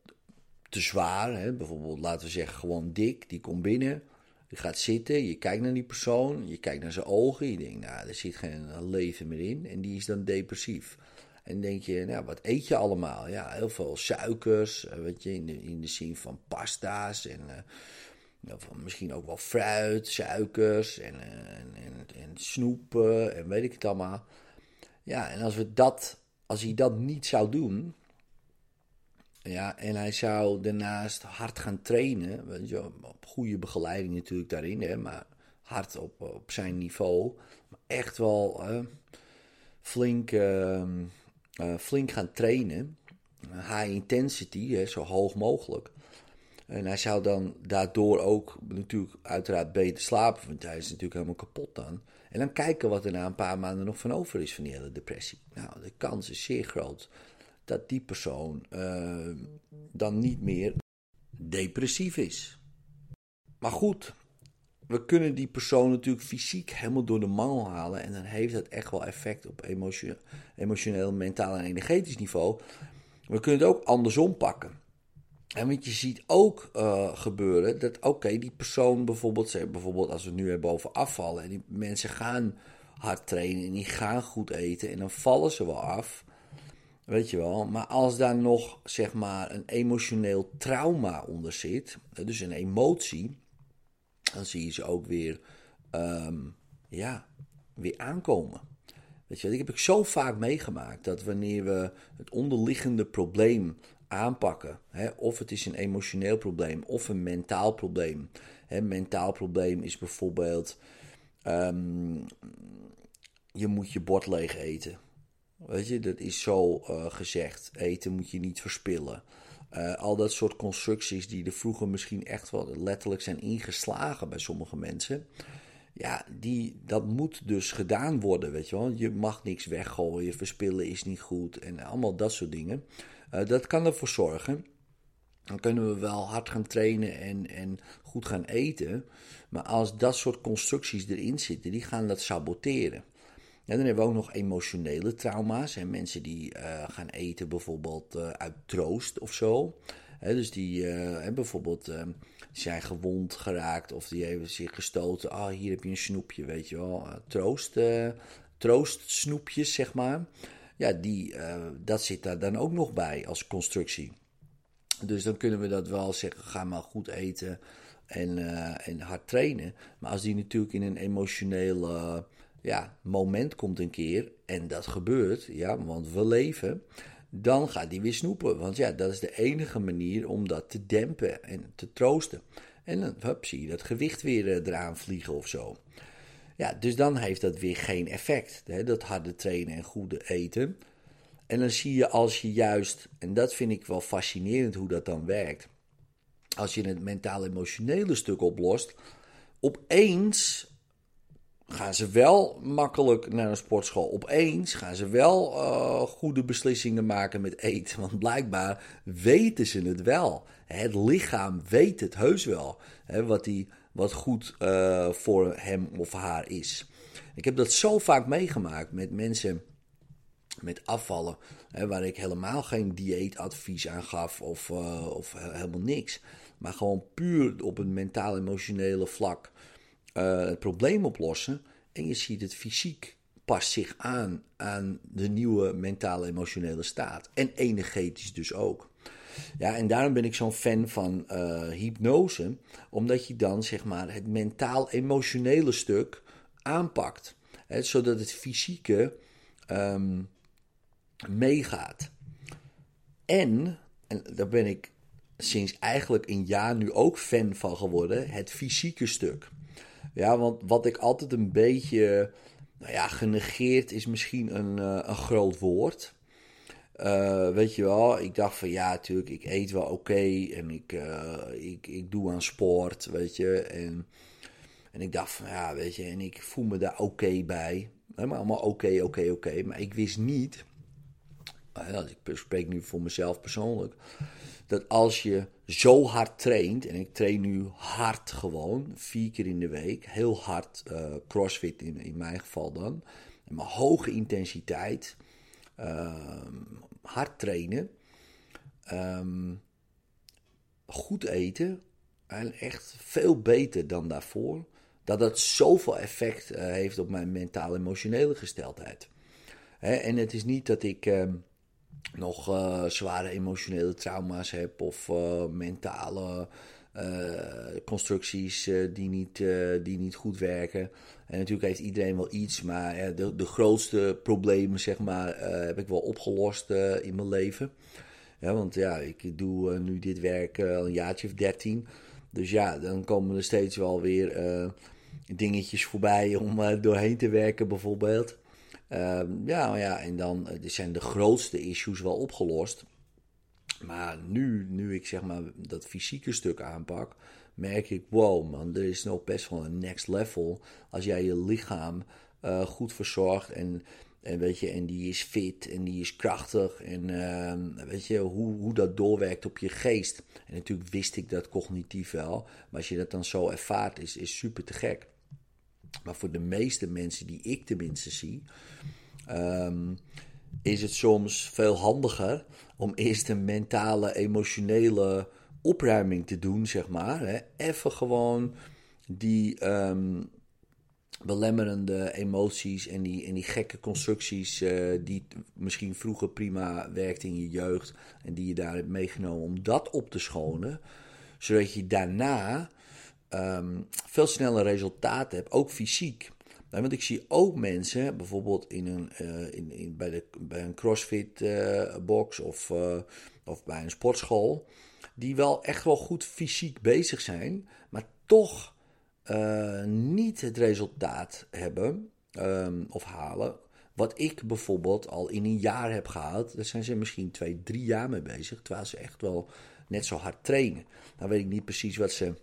te 0.68 0.80
zwaar. 0.80 1.40
Hè? 1.40 1.52
Bijvoorbeeld, 1.52 1.98
laten 1.98 2.26
we 2.26 2.32
zeggen, 2.32 2.58
gewoon 2.58 2.92
dik. 2.92 3.28
Die 3.28 3.40
komt 3.40 3.62
binnen, 3.62 4.02
je 4.48 4.56
gaat 4.56 4.78
zitten, 4.78 5.24
je 5.24 5.34
kijkt 5.34 5.62
naar 5.62 5.74
die 5.74 5.82
persoon, 5.82 6.48
je 6.48 6.56
kijkt 6.56 6.82
naar 6.82 6.92
zijn 6.92 7.06
ogen. 7.06 7.50
Je 7.50 7.56
denkt, 7.56 7.80
nou, 7.80 8.08
er 8.08 8.14
zit 8.14 8.36
geen 8.36 8.90
leven 8.90 9.28
meer 9.28 9.40
in. 9.40 9.66
En 9.66 9.80
die 9.80 9.96
is 9.96 10.06
dan 10.06 10.24
depressief. 10.24 10.96
En 11.44 11.60
denk 11.60 11.82
je, 11.82 12.04
nou, 12.04 12.24
wat 12.24 12.38
eet 12.42 12.66
je 12.66 12.76
allemaal? 12.76 13.28
Ja, 13.28 13.48
heel 13.48 13.68
veel 13.68 13.96
suikers, 13.96 14.86
eh, 14.86 14.98
weet 14.98 15.22
je, 15.22 15.34
in 15.34 15.46
de, 15.46 15.62
in 15.62 15.80
de 15.80 15.86
zin 15.86 16.16
van 16.16 16.40
pasta's 16.48 17.26
en 17.26 17.40
uh, 18.46 18.54
misschien 18.82 19.12
ook 19.12 19.26
wel 19.26 19.36
fruit, 19.36 20.06
suikers 20.06 20.98
en, 20.98 21.20
en, 21.20 21.74
en, 21.74 22.06
en, 22.22 22.30
snoepen 22.34 23.36
en 23.36 23.48
weet 23.48 23.64
ik 23.64 23.72
het 23.72 23.84
allemaal. 23.84 24.26
Ja, 25.10 25.30
en 25.30 25.42
als, 25.42 25.54
we 25.54 25.72
dat, 25.72 26.20
als 26.46 26.62
hij 26.62 26.74
dat 26.74 26.98
niet 26.98 27.26
zou 27.26 27.50
doen, 27.50 27.94
ja, 29.42 29.78
en 29.78 29.96
hij 29.96 30.12
zou 30.12 30.60
daarnaast 30.60 31.22
hard 31.22 31.58
gaan 31.58 31.82
trainen, 31.82 32.62
op 33.02 33.26
goede 33.26 33.58
begeleiding 33.58 34.14
natuurlijk 34.14 34.50
daarin, 34.50 34.82
hè, 34.82 34.96
maar 34.96 35.26
hard 35.62 35.96
op, 35.96 36.20
op 36.20 36.50
zijn 36.50 36.78
niveau. 36.78 37.32
Maar 37.68 37.80
echt 37.86 38.18
wel 38.18 38.64
flink, 39.80 40.32
uh, 40.32 40.84
flink 41.78 42.10
gaan 42.10 42.32
trainen, 42.32 42.98
high 43.50 43.90
intensity, 43.90 44.72
hè, 44.72 44.86
zo 44.86 45.02
hoog 45.02 45.34
mogelijk. 45.34 45.90
En 46.66 46.86
hij 46.86 46.96
zou 46.96 47.22
dan 47.22 47.54
daardoor 47.66 48.18
ook 48.18 48.58
natuurlijk 48.68 49.14
uiteraard 49.22 49.72
beter 49.72 50.02
slapen, 50.02 50.46
want 50.46 50.62
hij 50.62 50.76
is 50.76 50.84
natuurlijk 50.84 51.12
helemaal 51.14 51.34
kapot 51.34 51.74
dan. 51.74 52.00
En 52.30 52.38
dan 52.38 52.52
kijken 52.52 52.88
wat 52.88 53.04
er 53.04 53.12
na 53.12 53.26
een 53.26 53.34
paar 53.34 53.58
maanden 53.58 53.84
nog 53.84 53.98
van 53.98 54.12
over 54.12 54.40
is 54.40 54.54
van 54.54 54.64
die 54.64 54.72
hele 54.72 54.92
depressie. 54.92 55.38
Nou, 55.54 55.80
de 55.82 55.92
kans 55.96 56.30
is 56.30 56.44
zeer 56.44 56.64
groot 56.64 57.10
dat 57.64 57.88
die 57.88 58.00
persoon 58.00 58.64
uh, 58.70 59.30
dan 59.92 60.18
niet 60.18 60.40
meer 60.40 60.74
depressief 61.30 62.16
is. 62.16 62.58
Maar 63.58 63.70
goed, 63.70 64.14
we 64.86 65.04
kunnen 65.04 65.34
die 65.34 65.46
persoon 65.46 65.90
natuurlijk 65.90 66.24
fysiek 66.24 66.70
helemaal 66.70 67.04
door 67.04 67.20
de 67.20 67.26
mangel 67.26 67.68
halen. 67.68 68.02
En 68.02 68.12
dan 68.12 68.22
heeft 68.22 68.52
dat 68.52 68.68
echt 68.68 68.90
wel 68.90 69.04
effect 69.04 69.46
op 69.46 69.64
emotioneel, 69.64 70.16
emotioneel 70.56 71.12
mentaal 71.12 71.56
en 71.56 71.64
energetisch 71.64 72.16
niveau. 72.16 72.60
We 73.26 73.40
kunnen 73.40 73.60
het 73.60 73.68
ook 73.68 73.84
andersom 73.84 74.36
pakken. 74.36 74.79
En 75.56 75.66
want 75.66 75.84
je 75.84 75.90
ziet 75.90 76.22
ook 76.26 76.70
uh, 76.76 77.16
gebeuren 77.16 77.78
dat, 77.78 77.98
oké, 78.00 78.38
die 78.38 78.50
persoon 78.50 79.04
bijvoorbeeld, 79.04 79.70
bijvoorbeeld 79.72 80.10
als 80.10 80.24
we 80.24 80.30
nu 80.30 80.50
hebben 80.50 80.70
over 80.70 80.90
afvallen. 80.90 81.42
En 81.42 81.48
die 81.48 81.62
mensen 81.66 82.08
gaan 82.08 82.54
hard 82.98 83.26
trainen 83.26 83.66
en 83.66 83.72
die 83.72 83.84
gaan 83.84 84.22
goed 84.22 84.50
eten. 84.50 84.90
En 84.90 84.98
dan 84.98 85.10
vallen 85.10 85.50
ze 85.50 85.66
wel 85.66 85.80
af. 85.80 86.24
Weet 87.04 87.30
je 87.30 87.36
wel, 87.36 87.66
maar 87.66 87.86
als 87.86 88.16
daar 88.16 88.36
nog 88.36 88.80
zeg 88.84 89.12
maar 89.12 89.50
een 89.50 89.62
emotioneel 89.66 90.50
trauma 90.58 91.22
onder 91.22 91.52
zit, 91.52 91.98
dus 92.24 92.40
een 92.40 92.52
emotie, 92.52 93.36
dan 94.34 94.44
zie 94.44 94.64
je 94.64 94.72
ze 94.72 94.84
ook 94.84 95.06
weer, 95.06 95.40
um, 95.90 96.56
ja, 96.88 97.26
weer 97.74 97.94
aankomen. 97.96 98.60
Weet 99.26 99.40
je, 99.40 99.48
dat 99.48 99.58
heb 99.58 99.70
ik 99.70 99.78
zo 99.78 100.02
vaak 100.02 100.38
meegemaakt 100.38 101.04
dat 101.04 101.22
wanneer 101.22 101.64
we 101.64 101.92
het 102.16 102.30
onderliggende 102.30 103.04
probleem 103.06 103.76
aanpakken, 104.10 104.78
hè, 104.88 105.08
of 105.08 105.38
het 105.38 105.50
is 105.50 105.66
een 105.66 105.74
emotioneel 105.74 106.38
probleem 106.38 106.82
of 106.86 107.08
een 107.08 107.22
mentaal 107.22 107.72
probleem. 107.72 108.30
Hè, 108.66 108.80
mentaal 108.80 109.32
probleem 109.32 109.82
is 109.82 109.98
bijvoorbeeld, 109.98 110.78
um, 111.46 112.26
je 113.52 113.66
moet 113.66 113.92
je 113.92 114.00
bord 114.00 114.26
leeg 114.26 114.56
eten. 114.56 114.98
Weet 115.56 115.88
je, 115.88 116.00
dat 116.00 116.18
is 116.18 116.40
zo 116.40 116.82
uh, 116.88 117.06
gezegd. 117.08 117.70
Eten 117.74 118.12
moet 118.12 118.30
je 118.30 118.38
niet 118.38 118.60
verspillen. 118.60 119.22
Uh, 119.72 119.94
al 119.94 120.16
dat 120.16 120.32
soort 120.32 120.56
constructies 120.56 121.28
die 121.28 121.44
er 121.44 121.52
vroeger 121.52 121.88
misschien 121.88 122.24
echt 122.24 122.50
wel 122.50 122.76
letterlijk 122.76 123.22
zijn 123.22 123.40
ingeslagen 123.40 124.28
bij 124.28 124.38
sommige 124.38 124.76
mensen. 124.76 125.26
Ja, 126.00 126.24
die, 126.38 126.80
dat 126.84 127.06
moet 127.06 127.40
dus 127.44 127.72
gedaan 127.72 128.20
worden, 128.20 128.52
weet 128.52 128.68
je 128.68 128.76
wel. 128.76 128.90
Je 128.90 129.10
mag 129.10 129.44
niks 129.44 129.66
weggooien, 129.66 130.34
verspillen 130.34 130.86
is 130.86 131.04
niet 131.04 131.20
goed 131.20 131.58
en 131.58 131.80
allemaal 131.80 132.16
dat 132.16 132.32
soort 132.32 132.52
dingen. 132.52 132.84
Uh, 133.34 133.46
dat 133.46 133.66
kan 133.66 133.86
ervoor 133.86 134.08
zorgen. 134.08 134.66
Dan 135.44 135.60
kunnen 135.60 135.94
we 135.94 136.00
wel 136.00 136.28
hard 136.28 136.48
gaan 136.48 136.66
trainen 136.66 137.20
en, 137.20 137.48
en 137.48 137.78
goed 138.02 138.26
gaan 138.26 138.44
eten. 138.44 139.04
Maar 139.48 139.62
als 139.62 139.96
dat 139.96 140.16
soort 140.16 140.40
constructies 140.40 141.06
erin 141.06 141.38
zitten, 141.38 141.70
die 141.70 141.82
gaan 141.82 142.08
dat 142.08 142.20
saboteren. 142.20 143.04
Ja, 143.64 143.76
dan 143.76 143.86
hebben 143.86 144.04
we 144.04 144.10
ook 144.10 144.16
nog 144.16 144.32
emotionele 144.32 145.14
trauma's. 145.14 145.74
Hè? 145.74 145.84
Mensen 145.84 146.22
die 146.22 146.56
uh, 146.56 146.84
gaan 146.88 147.08
eten 147.08 147.48
bijvoorbeeld 147.48 148.16
uh, 148.16 148.30
uit 148.30 148.54
troost 148.66 149.18
of 149.18 149.32
zo. 149.32 149.76
Dus 150.20 150.50
die 150.50 150.82
uh, 150.82 151.28
bijvoorbeeld 151.28 151.92
zijn 152.52 152.82
gewond 152.82 153.34
geraakt 153.34 153.92
of 153.92 154.08
die 154.08 154.24
hebben 154.24 154.50
zich 154.50 154.74
gestoten. 154.74 155.30
Ah, 155.30 155.40
oh, 155.40 155.48
hier 155.48 155.70
heb 155.70 155.84
je 155.84 155.90
een 155.90 155.96
snoepje, 155.96 156.44
weet 156.44 156.68
je 156.68 156.76
wel. 156.76 157.08
troost, 157.28 157.78
troostsnoepjes, 158.58 159.74
zeg 159.74 159.94
maar. 159.94 160.24
Ja, 160.76 160.92
die, 160.92 161.34
dat 161.84 162.02
zit 162.02 162.22
daar 162.22 162.38
dan 162.38 162.56
ook 162.56 162.72
nog 162.72 162.92
bij 162.92 163.26
als 163.26 163.46
constructie. 163.46 164.12
Dus 165.02 165.22
dan 165.22 165.36
kunnen 165.36 165.60
we 165.60 165.68
dat 165.68 165.88
wel 165.88 166.12
zeggen, 166.12 166.42
ga 166.42 166.64
maar 166.64 166.82
goed 166.82 167.08
eten 167.08 167.58
en, 168.06 168.38
en 168.84 169.00
hard 169.00 169.28
trainen. 169.28 169.74
Maar 169.98 170.10
als 170.10 170.22
die 170.22 170.34
natuurlijk 170.34 170.72
in 170.72 170.82
een 170.82 170.96
emotionele 170.96 172.24
ja, 172.62 172.96
moment 173.02 173.54
komt 173.54 173.78
een 173.78 173.90
keer 173.90 174.32
en 174.46 174.68
dat 174.68 174.86
gebeurt, 174.86 175.44
ja, 175.44 175.84
want 175.84 176.12
we 176.12 176.26
leven, 176.26 176.82
dan 177.30 177.68
gaat 177.68 177.90
die 177.90 178.00
weer 178.00 178.14
snoepen. 178.14 178.58
Want 178.58 178.76
ja, 178.76 178.92
dat 178.92 179.12
is 179.12 179.20
de 179.20 179.36
enige 179.36 179.78
manier 179.78 180.28
om 180.28 180.48
dat 180.48 180.70
te 180.70 180.86
dempen 180.86 181.42
en 181.42 181.72
te 181.74 181.92
troosten. 181.92 182.42
En 182.84 183.00
dan 183.18 183.36
zie 183.40 183.62
je 183.62 183.68
dat 183.68 183.82
gewicht 183.82 184.22
weer 184.22 184.46
uh, 184.46 184.66
eraan 184.66 184.96
vliegen 184.96 185.34
of 185.34 185.46
zo. 185.46 185.76
Ja, 186.56 186.72
dus 186.72 186.96
dan 186.96 187.16
heeft 187.16 187.40
dat 187.40 187.58
weer 187.58 187.76
geen 187.76 188.08
effect. 188.08 188.62
Hè, 188.64 188.84
dat 188.84 189.02
harde 189.02 189.34
trainen 189.34 189.76
en 189.76 189.82
goede 189.82 190.22
eten. 190.28 190.78
En 191.46 191.58
dan 191.58 191.70
zie 191.70 191.94
je 191.94 192.08
als 192.08 192.42
je 192.42 192.52
juist, 192.52 193.08
en 193.18 193.34
dat 193.34 193.54
vind 193.54 193.72
ik 193.72 193.86
wel 193.86 194.00
fascinerend 194.00 194.74
hoe 194.74 194.88
dat 194.88 195.04
dan 195.04 195.26
werkt. 195.26 195.68
Als 196.56 196.74
je 196.74 196.88
het 196.88 197.00
mentaal-emotionele 197.00 198.14
stuk 198.14 198.42
oplost, 198.42 198.94
opeens 199.60 200.69
gaan 201.72 201.94
ze 201.94 202.08
wel 202.08 202.58
makkelijk 202.62 203.32
naar 203.32 203.50
een 203.50 203.56
sportschool. 203.56 204.12
Opeens 204.12 204.74
gaan 204.74 204.94
ze 204.94 205.08
wel 205.08 205.52
uh, 205.52 206.00
goede 206.00 206.44
beslissingen 206.44 207.06
maken 207.06 207.40
met 207.40 207.58
eten. 207.58 208.00
Want 208.00 208.18
blijkbaar 208.18 209.00
weten 209.04 209.66
ze 209.66 209.82
het 209.82 210.02
wel. 210.02 210.46
Het 210.66 210.94
lichaam 210.94 211.62
weet 211.68 212.00
het 212.00 212.14
heus 212.14 212.44
wel. 212.44 212.78
Hè, 213.04 213.24
wat, 213.24 213.44
die, 213.44 213.68
wat 213.92 214.12
goed 214.12 214.54
uh, 214.58 215.10
voor 215.10 215.54
hem 215.56 215.88
of 215.96 216.12
haar 216.12 216.48
is. 216.48 216.90
Ik 217.34 217.44
heb 217.44 217.56
dat 217.56 217.72
zo 217.72 217.98
vaak 217.98 218.26
meegemaakt 218.26 218.92
met 218.92 219.10
mensen 219.10 219.62
met 220.60 220.86
afvallen. 220.86 221.36
Hè, 221.70 221.86
waar 221.86 222.04
ik 222.04 222.16
helemaal 222.16 222.62
geen 222.62 222.94
dieetadvies 222.94 223.88
aan 223.88 224.02
gaf 224.02 224.40
of, 224.40 224.68
uh, 224.68 225.06
of 225.06 225.32
helemaal 225.38 225.80
niks. 225.80 226.22
Maar 226.58 226.72
gewoon 226.72 227.04
puur 227.14 227.64
op 227.64 227.78
een 227.78 227.92
mentaal-emotionele 227.92 229.06
vlak 229.06 229.50
uh, 230.14 230.44
het 230.44 230.58
probleem 230.58 231.04
oplossen. 231.04 231.62
En 231.92 232.06
je 232.06 232.14
ziet 232.14 232.40
het 232.40 232.54
fysiek 232.54 233.16
past 233.44 233.70
zich 233.70 233.94
aan 233.96 234.42
aan 234.56 234.98
de 235.02 235.28
nieuwe 235.28 235.72
mentale 235.72 236.26
emotionele 236.26 236.82
staat. 236.82 237.30
En 237.34 237.50
energetisch 237.54 238.32
dus 238.32 238.52
ook. 238.52 238.90
Ja, 239.58 239.76
en 239.76 239.86
daarom 239.86 240.12
ben 240.12 240.24
ik 240.24 240.34
zo'n 240.34 240.52
fan 240.52 240.88
van 240.88 241.24
uh, 241.28 241.68
hypnose, 241.68 242.56
omdat 242.90 243.26
je 243.26 243.36
dan 243.36 243.62
zeg 243.62 243.84
maar 243.84 244.12
het 244.12 244.26
mentaal-emotionele 244.26 245.72
stuk 245.72 246.22
aanpakt, 246.62 247.36
hè, 247.66 247.82
zodat 247.82 248.18
het 248.18 248.32
fysieke 248.32 249.16
um, 249.70 250.28
meegaat. 251.28 252.10
En, 253.24 253.78
en 254.06 254.22
daar 254.34 254.48
ben 254.48 254.66
ik 254.66 254.90
sinds 255.38 255.78
eigenlijk 255.78 256.28
een 256.28 256.44
jaar 256.44 256.76
nu 256.76 256.92
ook 256.92 257.18
fan 257.18 257.54
van 257.54 257.76
geworden, 257.76 258.28
het 258.28 258.50
fysieke 258.50 259.06
stuk. 259.06 259.48
Ja, 260.14 260.38
want 260.38 260.62
wat 260.66 260.86
ik 260.86 260.96
altijd 260.96 261.32
een 261.32 261.52
beetje, 261.52 262.32
nou 262.78 262.92
ja, 262.92 263.08
genegeerd 263.08 263.92
is 263.92 264.06
misschien 264.06 264.56
een, 264.56 264.76
uh, 264.78 264.98
een 265.02 265.16
groot 265.16 265.58
woord. 265.58 266.14
Uh, 266.96 267.50
weet 267.50 267.74
je 267.74 267.82
wel, 267.82 268.20
ik 268.20 268.34
dacht 268.34 268.56
van 268.56 268.68
ja, 268.68 268.90
natuurlijk, 268.90 269.30
ik 269.30 269.44
eet 269.44 269.70
wel 269.70 269.82
oké 269.82 270.48
en 270.54 270.70
ik, 270.70 270.92
uh, 270.92 271.42
ik, 271.52 271.86
ik 271.86 272.10
doe 272.10 272.32
aan 272.32 272.42
sport, 272.42 273.06
weet 273.06 273.36
je. 273.36 273.60
En 273.60 274.06
En 274.92 275.00
ik 275.00 275.12
dacht 275.12 275.30
van 275.30 275.46
ja, 275.46 275.74
weet 275.74 275.96
je, 275.96 276.04
en 276.04 276.20
ik 276.20 276.42
voel 276.42 276.64
me 276.64 276.78
daar 276.78 276.98
oké 276.98 277.42
bij. 277.42 277.90
Maar 278.14 278.34
allemaal 278.34 278.58
oké, 278.58 279.00
oké, 279.02 279.30
oké. 279.30 279.62
Maar 279.62 279.80
ik 279.80 279.94
wist 279.94 280.18
niet, 280.18 280.64
ik 282.24 282.36
spreek 282.36 282.68
nu 282.68 282.82
voor 282.82 283.02
mezelf 283.02 283.40
persoonlijk, 283.40 283.94
dat 284.70 284.88
als 284.88 285.22
je 285.22 285.46
zo 285.66 286.04
hard 286.04 286.38
traint, 286.38 286.86
en 286.86 286.94
ik 286.94 287.14
train 287.14 287.40
nu 287.40 287.66
hard 287.74 288.32
gewoon, 288.32 288.92
vier 288.94 289.30
keer 289.30 289.46
in 289.46 289.60
de 289.60 289.68
week, 289.68 290.06
heel 290.06 290.40
hard, 290.40 290.82
uh, 290.92 291.14
crossfit 291.28 291.82
in, 291.82 292.00
in 292.00 292.16
mijn 292.16 292.40
geval 292.40 292.72
dan, 292.72 293.02
maar 293.48 293.66
hoge 293.66 294.10
intensiteit, 294.10 295.16
ehm, 295.76 296.54
hard 297.02 297.38
trainen, 297.38 297.90
ehm, 298.84 299.54
goed 300.86 301.24
eten, 301.24 301.82
en 302.26 302.52
echt 302.52 302.94
veel 302.98 303.40
beter 303.40 303.86
dan 303.86 304.08
daarvoor, 304.08 304.64
dat 305.04 305.18
dat 305.18 305.38
zoveel 305.38 305.98
effect 305.98 306.52
uh, 306.52 306.58
heeft 306.58 306.98
op 306.98 307.08
mijn 307.08 307.32
mentale-emotionele 307.32 308.34
gesteldheid. 308.34 309.08
en 309.78 310.16
het 310.16 310.32
is 310.32 310.44
niet 310.44 310.66
dat 310.66 310.82
ik 310.82 311.06
ehm, 311.06 311.34
nog 312.16 312.48
uh, 312.48 312.84
zware 312.84 313.28
emotionele 313.28 313.94
trauma's 313.94 314.50
heb 314.50 314.80
of 314.80 315.08
uh, 315.08 315.44
mentale 315.46 316.48
constructies 317.84 318.70
die, 318.92 319.08
niet, 319.08 319.36
die 319.82 319.98
niet 319.98 320.14
goed 320.14 320.38
werken. 320.38 320.90
En 321.26 321.38
natuurlijk 321.38 321.66
heeft 321.66 321.80
iedereen 321.80 322.16
wel 322.16 322.34
iets, 322.34 322.62
maar 322.62 323.14
de, 323.14 323.36
de 323.36 323.46
grootste 323.46 324.18
problemen 324.22 324.80
zeg 324.80 324.98
maar, 324.98 325.38
heb 325.66 325.78
ik 325.78 325.88
wel 325.88 325.98
opgelost 325.98 326.70
in 327.02 327.14
mijn 327.14 327.28
leven. 327.28 327.70
Ja, 328.38 328.54
want 328.54 328.74
ja, 328.74 328.98
ik 328.98 329.38
doe 329.38 329.78
nu 329.78 329.98
dit 329.98 330.20
werk 330.20 330.58
al 330.60 330.86
een 330.86 330.92
jaartje 330.92 331.26
of 331.26 331.34
dertien. 331.34 331.86
Dus 332.30 332.50
ja, 332.50 332.78
dan 332.78 333.04
komen 333.04 333.36
er 333.36 333.44
steeds 333.44 333.76
wel 333.76 334.00
weer 334.00 334.32
dingetjes 335.34 335.84
voorbij 335.84 336.34
om 336.34 336.80
doorheen 336.80 337.16
te 337.16 337.28
werken, 337.28 337.68
bijvoorbeeld. 337.68 338.38
Uh, 338.92 339.22
ja, 339.44 339.76
ja, 339.76 339.98
en 340.00 340.16
dan 340.16 340.48
uh, 340.50 340.68
zijn 340.68 340.92
de 340.92 341.00
grootste 341.00 341.60
issues 341.60 342.00
wel 342.00 342.16
opgelost. 342.16 342.84
Maar 343.82 344.18
nu, 344.26 344.66
nu 344.68 344.94
ik 344.94 345.06
zeg 345.06 345.22
maar 345.22 345.42
dat 345.56 345.86
fysieke 345.86 346.32
stuk 346.32 346.60
aanpak, 346.60 347.16
merk 347.54 347.90
ik: 347.90 348.04
wow, 348.08 348.50
man, 348.50 348.76
er 348.76 348.84
is 348.84 349.04
nog 349.04 349.24
best 349.24 349.48
wel 349.48 349.64
een 349.64 349.78
next 349.78 350.08
level. 350.08 350.60
Als 350.90 351.04
jij 351.04 351.24
je 351.24 351.44
lichaam 351.44 352.02
uh, 352.42 352.66
goed 352.66 352.92
verzorgt 352.92 353.50
en. 353.50 353.82
En, 354.20 354.38
weet 354.38 354.58
je, 354.58 354.70
en 354.70 354.86
die 354.86 355.08
is 355.08 355.22
fit 355.22 355.68
en 355.68 355.84
die 355.84 356.00
is 356.00 356.16
krachtig. 356.16 356.82
En 356.82 357.10
ehm, 357.10 357.88
weet 357.88 358.06
je, 358.06 358.18
hoe, 358.18 358.54
hoe 358.54 358.74
dat 358.74 358.96
doorwerkt 358.96 359.46
op 359.46 359.58
je 359.58 359.68
geest. 359.68 360.22
En 360.46 360.54
natuurlijk 360.54 360.88
wist 360.88 361.16
ik 361.16 361.30
dat 361.30 361.48
cognitief 361.48 362.10
wel. 362.10 362.42
Maar 362.44 362.80
als 362.80 362.88
je 362.88 362.96
dat 362.96 363.10
dan 363.10 363.24
zo 363.24 363.48
ervaart, 363.48 363.98
is, 363.98 364.16
is 364.16 364.38
super 364.38 364.64
te 364.64 364.72
gek. 364.72 365.06
Maar 366.04 366.14
voor 366.14 366.30
de 366.30 366.38
meeste 366.38 366.86
mensen 366.86 367.26
die 367.26 367.42
ik 367.42 367.66
tenminste 367.66 368.10
zie, 368.10 368.42
um, 369.30 369.98
is 370.62 370.82
het 370.82 370.94
soms 370.94 371.50
veel 371.50 371.76
handiger 371.76 372.44
om 372.76 372.94
eerst 372.94 373.28
een 373.28 373.44
mentale, 373.44 374.16
emotionele 374.16 375.28
opruiming 375.62 376.26
te 376.26 376.38
doen, 376.38 376.66
zeg 376.66 376.88
maar. 376.88 377.20
Hè. 377.20 377.38
Even 377.56 377.92
gewoon 377.92 378.54
die 379.06 379.66
um, 379.66 380.30
belemmerende 381.24 382.12
emoties 382.12 382.86
en 382.86 383.02
die, 383.02 383.26
en 383.26 383.34
die 383.34 383.42
gekke 383.42 383.80
constructies 383.80 384.62
uh, 384.62 384.98
die 385.04 385.26
misschien 385.52 385.94
vroeger 385.94 386.28
prima 386.28 386.92
werkten 386.92 387.28
in 387.28 387.40
je 387.40 387.48
jeugd 387.48 387.94
en 388.24 388.34
die 388.34 388.46
je 388.46 388.54
daar 388.54 388.74
hebt 388.74 388.88
meegenomen, 388.88 389.42
om 389.42 389.62
dat 389.62 389.90
op 389.90 390.10
te 390.10 390.18
schonen, 390.18 390.80
zodat 391.38 391.72
je 391.72 391.86
daarna 391.86 392.70
um, 393.30 393.86
veel 393.90 394.26
sneller 394.26 394.62
resultaten 394.62 395.38
heb, 395.38 395.48
ook 395.50 395.70
fysiek. 395.70 396.30
want 396.70 396.92
ik 396.92 397.02
zie 397.02 397.24
ook 397.28 397.56
mensen, 397.56 398.16
bijvoorbeeld 398.16 398.68
in 398.68 398.86
een, 398.86 399.12
uh, 399.20 399.52
in, 399.52 399.72
in, 399.72 399.96
bij, 399.96 400.10
de, 400.10 400.24
bij 400.38 400.62
een 400.62 400.74
crossfit 400.74 401.40
uh, 401.40 401.96
box 401.96 402.40
of, 402.40 402.70
uh, 402.70 402.98
of 403.44 403.64
bij 403.64 403.82
een 403.82 403.90
sportschool, 403.90 404.66
die 405.14 405.36
wel 405.36 405.64
echt 405.64 405.84
wel 405.84 405.96
goed 405.96 406.24
fysiek 406.24 406.80
bezig 406.80 407.20
zijn, 407.20 407.68
maar 407.88 408.06
toch 408.26 408.74
niet 409.86 410.40
het 410.40 410.56
resultaat 410.56 411.46
hebben 411.50 412.10
um, 412.32 412.86
of 412.88 413.04
halen. 413.04 413.56
Wat 413.94 414.18
ik 414.20 414.42
bijvoorbeeld 414.42 415.08
al 415.08 415.28
in 415.28 415.44
een 415.44 415.58
jaar 415.58 415.92
heb 415.92 416.08
gehaald, 416.08 416.56
daar 416.56 416.64
zijn 416.64 416.84
ze 416.84 416.94
misschien 416.94 417.30
twee, 417.30 417.62
drie 417.62 417.84
jaar 417.84 418.10
mee 418.10 418.22
bezig, 418.22 418.62
terwijl 418.62 418.86
ze 418.86 418.96
echt 418.96 419.20
wel 419.20 419.48
net 419.88 420.06
zo 420.06 420.16
hard 420.16 420.44
trainen. 420.44 420.84
Dan 421.16 421.28
weet 421.28 421.40
ik 421.40 421.46
niet 421.46 421.64
precies 421.64 421.96
wat 421.96 422.12
ze 422.12 422.34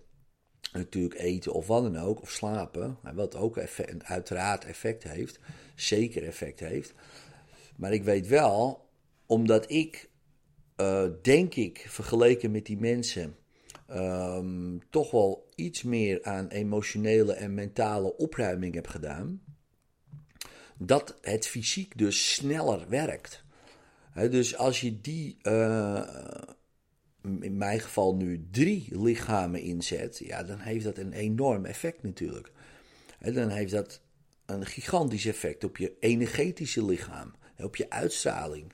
natuurlijk 0.74 1.20
eten 1.20 1.54
of 1.54 1.68
wat 1.68 1.84
dan 1.84 1.98
ook, 1.98 2.22
of 2.22 2.32
slapen, 2.32 2.98
wat 3.14 3.36
ook 3.36 3.58
effect, 3.58 4.04
uiteraard 4.04 4.66
effect 4.66 5.04
heeft, 5.04 5.40
zeker 5.76 6.24
effect 6.24 6.60
heeft. 6.60 6.94
Maar 7.76 7.94
ik 7.94 8.04
weet 8.04 8.28
wel, 8.28 8.90
omdat 9.26 9.72
ik, 9.72 10.10
uh, 10.78 11.06
denk 11.22 11.56
ik, 11.56 11.86
vergeleken 11.90 12.52
met 12.52 12.66
die 12.66 12.78
mensen, 12.78 13.36
um, 13.92 14.90
toch 14.90 15.12
wel 15.12 15.50
iets 15.56 15.84
meer 15.84 16.24
aan 16.24 16.48
emotionele 16.48 17.34
en 17.34 17.54
mentale 17.54 18.18
opruiming 18.18 18.74
heb 18.74 18.88
gedaan, 18.88 19.42
dat 20.78 21.18
het 21.22 21.48
fysiek 21.48 21.98
dus 21.98 22.34
sneller 22.34 22.90
werkt. 22.90 23.46
Dus 24.14 24.56
als 24.56 24.82
je 24.82 25.02
die 25.02 25.38
uh, 25.44 26.02
in 27.40 27.58
mijn 27.58 27.80
geval 27.80 28.16
nu 28.16 28.48
drie 28.52 28.88
lichamen 29.02 29.62
inzet, 29.62 30.18
ja, 30.18 30.44
dan 30.44 30.60
heeft 30.60 30.84
dat 30.84 30.98
een 30.98 31.14
enorm 31.14 31.66
effect 31.66 32.04
natuurlijk. 32.04 32.52
En 33.20 33.34
dan 33.34 33.50
heeft 33.50 33.72
dat 33.72 34.02
een 34.46 34.66
gigantisch 34.66 35.26
effect 35.26 35.64
op 35.64 35.78
je 35.78 35.94
energetische 36.00 36.86
lichaam, 36.86 37.34
op 37.58 37.76
je 37.76 37.90
uitstraling, 37.90 38.72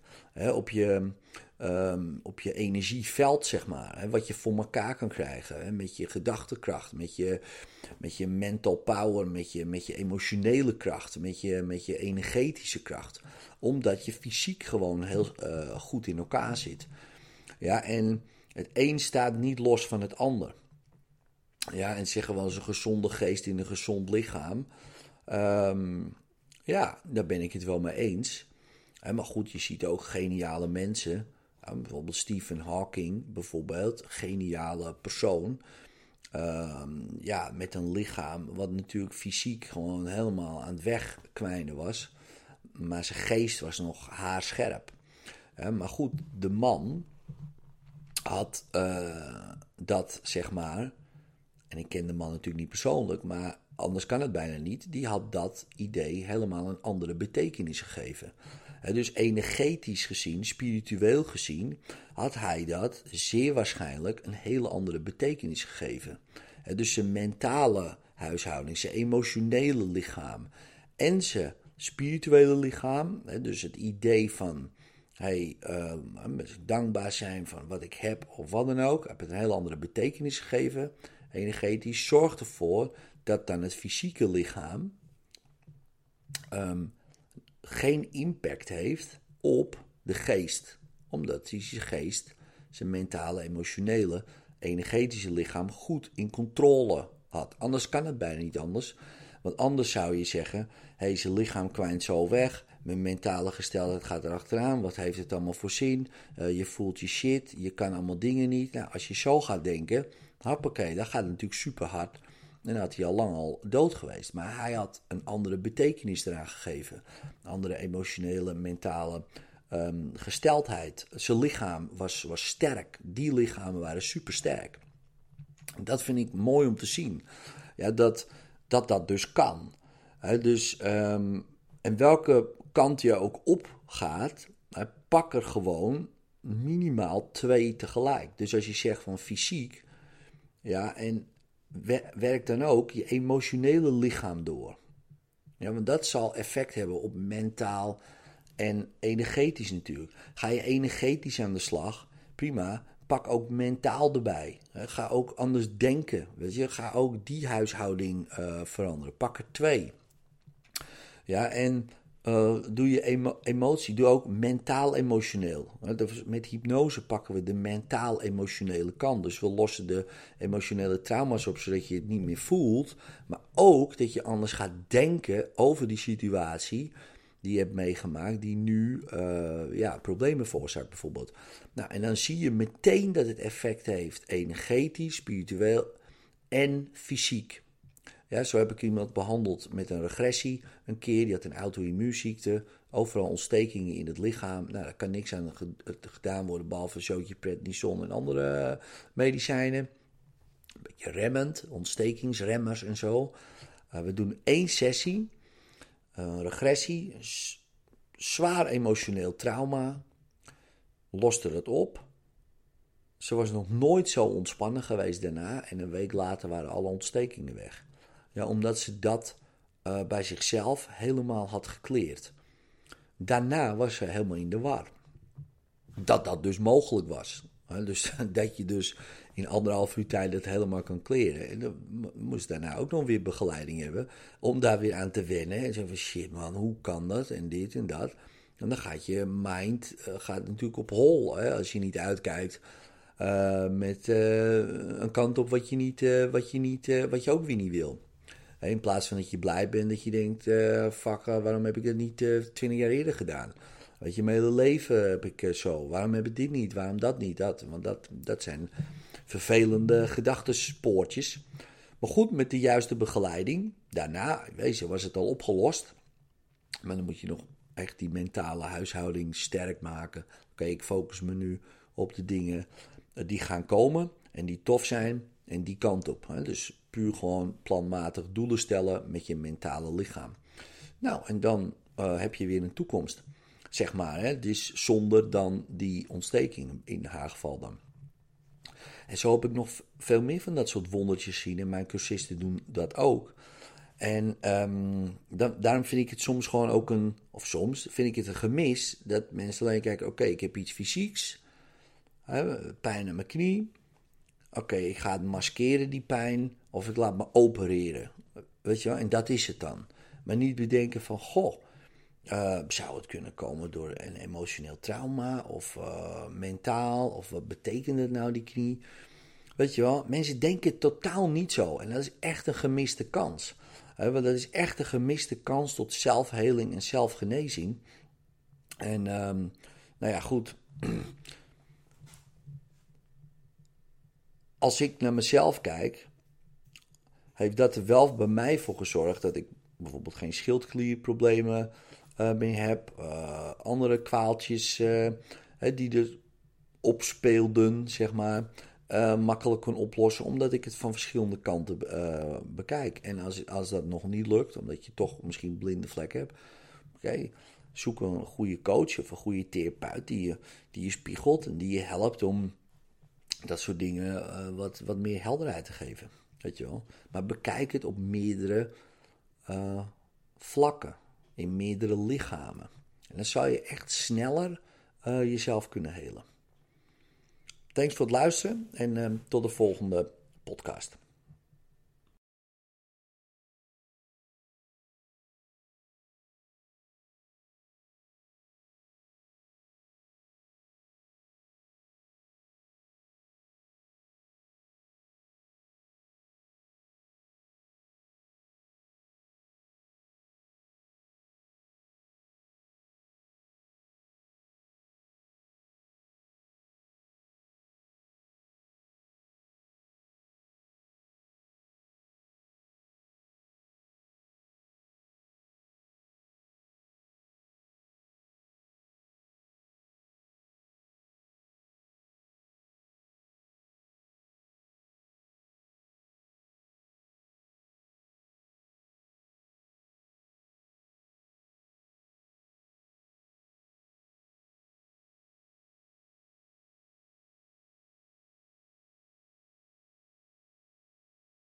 op 0.53 0.69
je, 0.69 1.11
um, 1.57 2.19
op 2.23 2.39
je 2.39 2.53
energieveld, 2.53 3.45
zeg 3.45 3.67
maar. 3.67 4.09
Wat 4.09 4.27
je 4.27 4.33
voor 4.33 4.57
elkaar 4.57 4.95
kan 4.95 5.09
krijgen 5.09 5.75
met 5.75 5.97
je 5.97 6.07
gedachtekracht, 6.07 6.93
met 6.93 7.15
je, 7.15 7.41
met 7.97 8.17
je 8.17 8.27
mental 8.27 8.75
power, 8.75 9.27
met 9.27 9.51
je, 9.51 9.65
met 9.65 9.85
je 9.85 9.95
emotionele 9.95 10.77
kracht, 10.77 11.19
met 11.19 11.41
je, 11.41 11.61
met 11.61 11.85
je 11.85 11.97
energetische 11.97 12.81
kracht. 12.81 13.21
Omdat 13.59 14.05
je 14.05 14.13
fysiek 14.13 14.63
gewoon 14.63 15.03
heel 15.03 15.27
uh, 15.43 15.79
goed 15.79 16.07
in 16.07 16.17
elkaar 16.17 16.57
zit. 16.57 16.87
Ja, 17.59 17.83
en 17.83 18.23
het 18.53 18.69
een 18.73 18.99
staat 18.99 19.37
niet 19.37 19.59
los 19.59 19.87
van 19.87 20.01
het 20.01 20.17
ander. 20.17 20.55
Ja, 21.71 21.95
en 21.95 22.07
zeggen 22.07 22.35
wel 22.35 22.43
eens 22.43 22.55
een 22.55 22.61
gezonde 22.61 23.09
geest 23.09 23.45
in 23.45 23.59
een 23.59 23.65
gezond 23.65 24.09
lichaam. 24.09 24.67
Um, 25.25 26.13
ja, 26.63 27.01
daar 27.03 27.25
ben 27.25 27.41
ik 27.41 27.53
het 27.53 27.63
wel 27.63 27.79
mee 27.79 27.95
eens. 27.95 28.47
Maar 29.13 29.25
goed, 29.25 29.51
je 29.51 29.59
ziet 29.59 29.85
ook 29.85 30.01
geniale 30.01 30.67
mensen. 30.67 31.27
Bijvoorbeeld 31.59 32.15
Stephen 32.15 32.59
Hawking, 32.59 33.33
bijvoorbeeld. 33.33 34.03
Geniale 34.07 34.95
persoon. 34.95 35.61
Um, 36.35 37.07
ja, 37.21 37.51
met 37.53 37.75
een 37.75 37.91
lichaam 37.91 38.53
wat 38.53 38.71
natuurlijk 38.71 39.13
fysiek 39.13 39.65
gewoon 39.65 40.07
helemaal 40.07 40.63
aan 40.63 40.73
het 40.73 40.83
wegkwijnen 40.83 41.75
was. 41.75 42.15
Maar 42.71 43.03
zijn 43.03 43.19
geest 43.19 43.59
was 43.59 43.79
nog 43.79 44.09
haarscherp. 44.09 44.91
Maar 45.71 45.89
goed, 45.89 46.11
de 46.39 46.49
man 46.49 47.05
had 48.23 48.65
uh, 48.71 49.49
dat, 49.75 50.19
zeg 50.23 50.51
maar, 50.51 50.91
en 51.67 51.77
ik 51.77 51.89
ken 51.89 52.07
de 52.07 52.13
man 52.13 52.29
natuurlijk 52.29 52.57
niet 52.57 52.69
persoonlijk, 52.69 53.23
maar 53.23 53.57
anders 53.75 54.05
kan 54.05 54.21
het 54.21 54.31
bijna 54.31 54.57
niet, 54.57 54.91
die 54.91 55.07
had 55.07 55.31
dat 55.31 55.67
idee 55.75 56.23
helemaal 56.23 56.69
een 56.69 56.81
andere 56.81 57.15
betekenis 57.15 57.81
gegeven. 57.81 58.33
dus 58.93 59.13
energetisch 59.13 60.05
gezien, 60.05 60.45
spiritueel 60.45 61.23
gezien, 61.23 61.79
had 62.13 62.33
hij 62.33 62.65
dat 62.65 63.03
zeer 63.11 63.53
waarschijnlijk 63.53 64.19
een 64.23 64.33
hele 64.33 64.67
andere 64.67 64.99
betekenis 64.99 65.63
gegeven. 65.63 66.19
dus 66.75 66.93
zijn 66.93 67.11
mentale 67.11 67.97
huishouding, 68.13 68.77
zijn 68.77 68.93
emotionele 68.93 69.87
lichaam 69.87 70.49
en 70.95 71.21
zijn 71.21 71.53
spirituele 71.77 72.55
lichaam, 72.55 73.21
dus 73.41 73.61
het 73.61 73.75
idee 73.75 74.31
van 74.31 74.71
hij 75.13 75.57
uh, 75.69 75.93
dankbaar 76.61 77.11
zijn 77.11 77.47
van 77.47 77.67
wat 77.67 77.83
ik 77.83 77.93
heb 77.93 78.25
of 78.37 78.51
wat 78.51 78.67
dan 78.67 78.79
ook. 78.79 79.07
Heb 79.07 79.19
het 79.19 79.29
een 79.29 79.37
heel 79.37 79.53
andere 79.53 79.77
betekenis 79.77 80.39
gegeven. 80.39 80.91
Energetisch 81.31 82.05
zorgt 82.05 82.39
ervoor 82.39 82.97
dat 83.23 83.47
dan 83.47 83.61
het 83.61 83.73
fysieke 83.73 84.29
lichaam 84.29 84.97
um, 86.53 86.93
geen 87.61 88.11
impact 88.11 88.69
heeft 88.69 89.19
op 89.41 89.85
de 90.01 90.13
geest. 90.13 90.79
Omdat 91.09 91.47
zijn 91.47 91.61
geest, 91.61 92.35
zijn 92.69 92.89
mentale, 92.89 93.41
emotionele, 93.41 94.25
energetische 94.59 95.31
lichaam 95.31 95.71
goed 95.71 96.11
in 96.13 96.29
controle 96.29 97.09
had. 97.27 97.55
Anders 97.57 97.89
kan 97.89 98.05
het 98.05 98.17
bijna 98.17 98.41
niet 98.41 98.57
anders. 98.57 98.97
Want 99.43 99.57
anders 99.57 99.91
zou 99.91 100.17
je 100.17 100.23
zeggen: 100.23 100.69
hey, 100.95 101.15
zijn 101.15 101.33
lichaam 101.33 101.71
kwijnt 101.71 102.03
zo 102.03 102.29
weg. 102.29 102.65
Mijn 102.83 103.01
mentale 103.01 103.51
gesteldheid 103.51 104.03
gaat 104.03 104.23
erachteraan. 104.23 104.81
Wat 104.81 104.95
heeft 104.95 105.17
het 105.17 105.33
allemaal 105.33 105.53
voor 105.53 105.71
zin? 105.71 106.07
Uh, 106.39 106.57
je 106.57 106.65
voelt 106.65 106.99
je 106.99 107.07
shit. 107.07 107.53
Je 107.57 107.69
kan 107.69 107.93
allemaal 107.93 108.19
dingen 108.19 108.49
niet. 108.49 108.73
Nou, 108.73 108.91
als 108.91 109.07
je 109.07 109.15
zo 109.15 109.41
gaat 109.41 109.63
denken, 109.63 110.05
hoppakee, 110.37 110.95
dan 110.95 111.05
gaat 111.05 111.21
het 111.21 111.29
natuurlijk 111.29 111.59
super 111.59 111.85
hard. 111.87 112.19
En 112.63 112.75
had 112.75 112.95
hij 112.95 113.05
al 113.05 113.13
lang 113.13 113.35
al 113.35 113.59
dood 113.63 113.95
geweest. 113.95 114.33
Maar 114.33 114.59
hij 114.59 114.73
had 114.73 115.01
een 115.07 115.21
andere 115.23 115.57
betekenis 115.57 116.25
eraan 116.25 116.47
gegeven. 116.47 117.03
Een 117.43 117.49
andere 117.49 117.77
emotionele, 117.77 118.53
mentale 118.53 119.23
ehm, 119.69 120.07
gesteldheid. 120.13 121.07
Zijn 121.09 121.39
lichaam 121.39 121.89
was, 121.91 122.23
was 122.23 122.45
sterk. 122.45 122.97
Die 123.01 123.33
lichamen 123.33 123.79
waren 123.79 124.01
supersterk. 124.01 124.79
Dat 125.81 126.03
vind 126.03 126.17
ik 126.17 126.33
mooi 126.33 126.67
om 126.67 126.75
te 126.75 126.85
zien. 126.85 127.23
Ja, 127.75 127.91
dat, 127.91 128.27
dat 128.73 128.87
dat 128.87 129.07
dus 129.07 129.31
kan. 129.31 129.73
dus, 130.41 130.77
ehm, 130.77 131.39
en 131.81 131.97
welke 131.97 132.47
kant 132.71 133.01
je 133.01 133.15
ook 133.15 133.41
op 133.43 133.79
gaat, 133.85 134.47
pak 135.07 135.33
er 135.33 135.43
gewoon 135.43 136.09
minimaal 136.39 137.31
twee 137.31 137.75
tegelijk. 137.75 138.37
Dus 138.37 138.55
als 138.55 138.65
je 138.65 138.73
zegt 138.73 139.01
van 139.01 139.17
fysiek, 139.17 139.83
ja, 140.61 140.95
en 140.95 141.27
werk 142.13 142.45
dan 142.45 142.63
ook 142.63 142.91
je 142.91 143.05
emotionele 143.05 143.91
lichaam 143.91 144.43
door. 144.43 144.77
Ja, 145.57 145.73
want 145.73 145.85
dat 145.85 146.05
zal 146.05 146.35
effect 146.35 146.73
hebben 146.73 147.01
op 147.01 147.13
mentaal 147.13 148.01
en 148.55 148.91
energetisch 148.99 149.71
natuurlijk. 149.71 150.13
Ga 150.33 150.47
je 150.47 150.63
energetisch 150.63 151.41
aan 151.41 151.53
de 151.53 151.59
slag, 151.59 152.09
prima. 152.35 152.85
Pak 153.07 153.27
ook 153.27 153.49
mentaal 153.49 154.13
erbij. 154.13 154.59
Ga 154.73 155.07
ook 155.07 155.31
anders 155.31 155.77
denken. 155.77 156.27
Weet 156.35 156.55
je? 156.55 156.67
Ga 156.67 156.91
ook 156.91 157.25
die 157.25 157.47
huishouding 157.47 158.39
uh, 158.39 158.61
veranderen. 158.63 159.17
Pak 159.17 159.37
er 159.37 159.45
twee. 159.51 159.91
Ja, 161.25 161.47
en 161.47 161.89
uh, 162.23 162.55
doe 162.69 162.89
je 162.89 163.35
emotie, 163.43 163.93
doe 163.93 164.05
ook 164.05 164.27
mentaal-emotioneel. 164.27 165.71
Met 166.25 166.45
hypnose 166.45 167.05
pakken 167.05 167.33
we 167.33 167.43
de 167.43 167.53
mentaal-emotionele 167.53 168.93
kant. 168.93 169.23
Dus 169.23 169.39
we 169.39 169.47
lossen 169.49 169.87
de 169.87 170.05
emotionele 170.37 171.01
trauma's 171.01 171.47
op, 171.47 171.57
zodat 171.57 171.87
je 171.87 171.95
het 171.95 172.07
niet 172.07 172.21
meer 172.21 172.37
voelt. 172.37 172.95
Maar 173.27 173.41
ook 173.53 173.97
dat 173.97 174.13
je 174.13 174.23
anders 174.23 174.51
gaat 174.51 174.71
denken 174.87 175.45
over 175.55 175.87
die 175.87 175.97
situatie 175.97 176.91
die 177.43 177.53
je 177.53 177.57
hebt 177.57 177.73
meegemaakt, 177.73 178.41
die 178.41 178.55
nu 178.55 179.03
uh, 179.13 179.61
ja, 179.71 179.97
problemen 179.97 180.47
veroorzaakt 180.47 180.89
bijvoorbeeld. 180.89 181.33
Nou, 181.73 181.89
en 181.91 182.01
dan 182.01 182.17
zie 182.17 182.39
je 182.39 182.51
meteen 182.51 183.11
dat 183.11 183.27
het 183.27 183.39
effect 183.39 183.85
heeft, 183.85 184.29
energetisch, 184.29 185.15
spiritueel 185.15 185.85
en 186.47 186.89
fysiek. 186.93 187.63
Ja, 188.27 188.43
zo 188.43 188.57
heb 188.57 188.71
ik 188.71 188.81
iemand 188.81 189.13
behandeld 189.13 189.73
met 189.73 189.89
een 189.89 190.01
regressie 190.01 190.63
een 190.85 190.97
keer. 190.97 191.25
Die 191.25 191.33
had 191.33 191.43
een 191.43 191.53
auto-immuunziekte, 191.53 192.63
overal 192.91 193.27
ontstekingen 193.27 193.95
in 193.95 194.07
het 194.07 194.17
lichaam. 194.17 194.63
Nou, 194.63 194.83
daar 194.83 194.95
kan 194.95 195.11
niks 195.11 195.33
aan 195.33 195.53
gedaan 196.01 196.45
worden, 196.45 196.67
behalve 196.67 196.99
zootje 196.99 197.35
prednison 197.35 198.03
en 198.03 198.11
andere 198.11 198.43
eh, 198.43 198.85
medicijnen. 199.13 199.89
Een 200.73 200.81
beetje 200.81 201.11
remmend, 201.11 201.65
ontstekingsremmers 201.69 202.83
en 202.83 202.97
zo. 202.97 203.35
We 203.89 204.13
doen 204.13 204.39
één 204.43 204.67
sessie, 204.67 205.29
regressie, 206.15 207.15
zwaar 208.15 208.65
emotioneel 208.65 209.35
trauma, 209.35 210.03
loste 211.09 211.49
het 211.49 211.67
op. 211.67 212.03
Ze 213.17 213.35
was 213.35 213.51
nog 213.51 213.69
nooit 213.69 214.09
zo 214.09 214.25
ontspannen 214.25 214.83
geweest 214.83 215.21
daarna 215.21 215.65
en 215.65 215.79
een 215.79 215.89
week 215.89 216.11
later 216.11 216.49
waren 216.49 216.69
alle 216.69 216.87
ontstekingen 216.87 217.55
weg. 217.55 217.85
Ja, 218.31 218.45
omdat 218.45 218.79
ze 218.79 218.99
dat 218.99 219.37
uh, 219.83 220.03
bij 220.07 220.23
zichzelf 220.23 220.87
helemaal 220.89 221.49
had 221.49 221.67
gekleerd. 221.67 222.33
Daarna 223.17 223.75
was 223.75 223.95
ze 223.95 224.05
helemaal 224.05 224.37
in 224.37 224.49
de 224.49 224.59
war. 224.59 224.87
Dat 225.95 226.25
dat 226.25 226.43
dus 226.43 226.59
mogelijk 226.59 227.07
was. 227.07 227.43
Dus 227.67 228.13
dat 228.29 228.57
je 228.57 228.65
dus 228.65 228.97
in 229.33 229.47
anderhalf 229.47 229.97
uur 229.97 230.07
tijd 230.07 230.33
het 230.33 230.45
helemaal 230.45 230.83
kan 230.83 231.01
kleren. 231.01 231.49
En 231.49 231.59
dan 231.59 231.75
moest 232.15 232.47
daarna 232.47 232.75
ook 232.75 232.91
nog 232.91 233.05
weer 233.05 233.21
begeleiding 233.21 233.81
hebben. 233.81 234.07
Om 234.39 234.59
daar 234.59 234.79
weer 234.79 234.93
aan 234.93 235.11
te 235.11 235.23
wennen. 235.23 235.57
En 235.57 235.73
zo 235.73 235.85
van 235.87 235.95
shit 235.95 236.31
man, 236.31 236.55
hoe 236.55 236.75
kan 236.81 237.07
dat? 237.07 237.29
En 237.29 237.49
dit 237.49 237.75
en 237.75 237.87
dat. 237.87 238.13
En 238.57 238.69
dan 238.69 238.77
gaat 238.77 239.05
je 239.05 239.25
mind 239.25 239.95
uh, 240.07 240.13
gaat 240.17 240.47
natuurlijk 240.47 240.77
op 240.77 240.89
hol. 240.89 241.37
Hè, 241.37 241.53
als 241.53 241.71
je 241.71 241.79
niet 241.79 241.97
uitkijkt. 241.97 242.59
Uh, 243.21 243.69
met 243.69 244.07
uh, 244.07 244.57
een 244.99 245.11
kant 245.11 245.37
op 245.37 245.49
wat 245.49 245.69
je, 245.69 245.75
niet, 245.75 246.05
wat, 246.31 246.51
je 246.51 246.59
niet, 246.59 247.07
wat 247.09 247.23
je 247.23 247.31
ook 247.31 247.45
weer 247.45 247.55
niet 247.55 247.71
wil. 247.71 248.01
In 248.59 248.79
plaats 248.79 249.07
van 249.07 249.17
dat 249.17 249.29
je 249.29 249.37
blij 249.37 249.69
bent 249.69 249.89
dat 249.89 250.03
je 250.03 250.11
denkt, 250.11 250.43
fuck, 250.95 251.25
waarom 251.25 251.65
heb 251.65 251.77
ik 251.77 251.83
dat 251.83 251.95
niet 251.95 252.17
twintig 252.53 252.79
jaar 252.79 252.89
eerder 252.89 253.13
gedaan? 253.13 253.53
Weet 253.99 254.15
je, 254.15 254.23
mijn 254.23 254.37
hele 254.37 254.51
leven 254.51 255.09
heb 255.09 255.25
ik 255.25 255.55
zo. 255.55 255.87
Waarom 255.87 256.13
heb 256.13 256.27
ik 256.27 256.35
dit 256.35 256.51
niet? 256.51 256.73
Waarom 256.73 256.99
dat 256.99 257.19
niet? 257.19 257.37
Dat, 257.37 257.65
want 257.69 257.83
dat, 257.83 258.07
dat 258.11 258.43
zijn 258.43 258.69
vervelende 259.23 260.07
gedachtenspoortjes. 260.07 261.39
Maar 261.99 262.09
goed, 262.09 262.31
met 262.31 262.49
de 262.49 262.59
juiste 262.59 262.95
begeleiding. 262.95 263.73
Daarna, 263.89 264.47
je, 264.55 264.87
was 264.87 265.03
het 265.03 265.17
al 265.17 265.27
opgelost. 265.27 265.93
Maar 266.81 266.95
dan 266.95 267.05
moet 267.05 267.19
je 267.19 267.27
nog 267.27 267.39
echt 267.73 267.99
die 267.99 268.09
mentale 268.09 268.63
huishouding 268.63 269.35
sterk 269.35 269.81
maken. 269.81 270.25
Oké, 270.51 270.65
ik 270.65 270.83
focus 270.83 271.21
me 271.21 271.33
nu 271.33 271.61
op 271.93 272.13
de 272.13 272.25
dingen 272.25 272.65
die 273.13 273.39
gaan 273.39 273.65
komen 273.65 274.11
en 274.31 274.45
die 274.45 274.61
tof 274.63 274.85
zijn 274.85 275.23
en 275.45 275.63
die 275.63 275.77
kant 275.77 276.07
op. 276.07 276.27
Dus 276.43 276.83
puur 276.89 277.13
gewoon 277.13 277.57
planmatig 277.63 278.25
doelen 278.31 278.59
stellen 278.59 279.11
met 279.11 279.27
je 279.27 279.35
mentale 279.35 279.95
lichaam. 279.95 280.35
Nou, 280.99 281.21
en 281.25 281.39
dan 281.39 281.73
uh, 281.99 282.19
heb 282.19 282.35
je 282.35 282.45
weer 282.45 282.63
een 282.63 282.73
toekomst, 282.73 283.23
zeg 283.69 283.93
maar. 283.93 284.19
Hè? 284.19 284.39
Dus 284.39 284.73
zonder 284.73 285.29
dan 285.29 285.65
die 285.67 286.09
ontsteking 286.09 286.81
in 286.83 287.05
haar 287.05 287.29
geval 287.29 287.59
dan. 287.59 287.77
En 289.07 289.17
zo 289.17 289.31
heb 289.31 289.45
ik 289.45 289.51
nog 289.51 289.69
veel 289.97 290.21
meer 290.21 290.41
van 290.41 290.55
dat 290.55 290.69
soort 290.69 290.89
wondertjes 290.89 291.39
zien. 291.39 291.59
En 291.59 291.69
mijn 291.69 291.85
cursisten 291.85 292.39
doen 292.39 292.59
dat 292.65 292.95
ook. 292.95 293.33
En 293.97 294.37
dan, 295.29 295.55
daarom 295.59 295.85
vind 295.85 296.01
ik 296.01 296.09
het 296.09 296.21
soms 296.21 296.47
gewoon 296.47 296.69
ook 296.69 296.89
een, 296.89 297.17
of 297.31 297.45
soms 297.45 297.87
vind 297.89 298.07
ik 298.07 298.15
het 298.15 298.27
een 298.27 298.35
gemis 298.35 299.01
dat 299.03 299.31
mensen 299.31 299.67
alleen 299.67 299.81
kijken: 299.81 300.07
oké, 300.07 300.23
ik 300.23 300.39
heb 300.39 300.57
iets 300.57 300.71
fysieks, 300.71 301.43
hè, 302.21 302.73
pijn 302.73 303.09
aan 303.09 303.15
mijn 303.15 303.27
knie. 303.27 303.71
Oké, 304.51 304.75
ik 304.75 304.97
ga 304.97 305.17
maskeren, 305.17 305.89
die 305.89 306.01
pijn. 306.01 306.55
Of 306.69 306.89
ik 306.89 306.95
laat 306.95 307.17
me 307.17 307.27
opereren. 307.33 308.11
Weet 308.61 308.81
je 308.81 308.89
wel? 308.89 308.97
En 308.97 309.09
dat 309.09 309.29
is 309.29 309.47
het 309.47 309.59
dan. 309.59 309.85
Maar 310.23 310.35
niet 310.35 310.55
bedenken 310.55 311.01
van, 311.01 311.19
goh, 311.19 311.61
uh, 312.31 312.59
zou 312.67 312.95
het 312.95 313.05
kunnen 313.05 313.33
komen 313.33 313.71
door 313.71 313.91
een 313.93 314.15
emotioneel 314.15 314.79
trauma 314.79 315.41
of 315.41 315.75
uh, 315.75 316.27
mentaal? 316.27 317.09
Of 317.09 317.29
wat 317.29 317.47
betekent 317.47 317.99
het 317.99 318.11
nou, 318.11 318.31
die 318.31 318.43
knie? 318.43 318.81
Weet 319.55 319.75
je 319.75 319.81
wel, 319.81 320.05
mensen 320.07 320.39
denken 320.39 320.77
totaal 320.77 321.29
niet 321.29 321.51
zo. 321.51 321.77
En 321.77 321.89
dat 321.89 321.99
is 321.99 322.11
echt 322.19 322.47
een 322.47 322.55
gemiste 322.55 323.05
kans. 323.05 323.55
Want 323.97 324.13
dat 324.13 324.33
is 324.33 324.49
echt 324.49 324.79
een 324.79 324.85
gemiste 324.85 325.35
kans 325.35 325.73
tot 325.73 325.93
zelfheling 325.93 326.73
en 326.73 326.81
zelfgenezing. 326.81 327.77
En 328.77 329.27
um, 329.27 329.51
nou 329.97 330.13
ja, 330.13 330.19
goed. 330.19 330.55
Als 334.57 334.81
ik 334.81 334.99
naar 335.01 335.13
mezelf 335.13 335.61
kijk, 335.61 336.07
heeft 337.33 337.57
dat 337.57 337.75
er 337.75 337.85
wel 337.85 338.15
bij 338.15 338.27
mij 338.27 338.59
voor 338.59 338.77
gezorgd 338.77 339.21
dat 339.21 339.35
ik 339.35 339.45
bijvoorbeeld 339.77 340.15
geen 340.15 340.33
schildklierproblemen 340.33 341.71
uh, 342.17 342.33
meer 342.33 342.63
heb. 342.63 342.93
Uh, 342.99 343.51
andere 343.51 344.01
kwaaltjes 344.01 344.79
uh, 344.79 345.07
die 345.75 345.99
er 345.99 346.17
opspeelden, 346.81 347.87
zeg 347.87 348.13
maar, 348.13 348.49
makkelijk 349.19 349.61
kon 349.61 349.75
oplossen. 349.75 350.25
Omdat 350.25 350.53
ik 350.53 350.63
het 350.63 350.75
van 350.75 350.91
verschillende 350.91 351.39
kanten 351.39 351.77
bekijk. 352.55 352.97
En 352.97 353.19
als, 353.19 353.45
als 353.45 353.69
dat 353.69 353.85
nog 353.85 354.03
niet 354.03 354.27
lukt, 354.27 354.57
omdat 354.57 354.85
je 354.85 354.93
toch 354.93 355.21
misschien 355.21 355.57
blinde 355.57 355.87
vlek 355.87 356.13
hebt. 356.13 356.33
Oké, 356.95 357.29
zoek 357.71 358.01
een 358.01 358.25
goede 358.25 358.61
coach 358.61 358.99
of 358.99 359.11
een 359.11 359.17
goede 359.17 359.49
therapeut 359.49 360.07
die 360.07 360.27
je, 360.27 360.37
die 360.71 360.83
je 360.83 360.91
spiegelt 360.91 361.45
en 361.45 361.57
die 361.57 361.71
je 361.71 361.81
helpt 361.81 362.23
om 362.23 362.53
dat 363.45 363.59
soort 363.59 363.79
dingen 363.79 364.55
wat, 364.55 364.81
wat 364.85 364.97
meer 364.97 365.23
helderheid 365.23 365.65
te 365.65 365.73
geven. 365.73 366.09
Weet 366.41 366.57
je 366.57 366.65
wel? 366.65 366.85
Maar 367.11 367.25
bekijk 367.25 367.71
het 367.71 367.85
op 367.85 367.97
meerdere 367.97 368.69
vlakken, 370.37 370.95
in 371.35 371.55
meerdere 371.55 371.99
lichamen. 371.99 372.69
En 373.09 373.15
dan 373.15 373.25
zou 373.25 373.47
je 373.47 373.61
echt 373.61 373.91
sneller 373.91 374.61
uh, 375.07 375.23
jezelf 375.23 375.69
kunnen 375.69 375.93
helen. 375.93 376.23
Thanks 377.71 377.95
voor 377.95 378.05
het 378.05 378.15
luisteren 378.15 378.67
en 378.71 378.95
uh, 378.95 379.11
tot 379.27 379.43
de 379.43 379.49
volgende 379.49 380.11
podcast. 380.43 380.97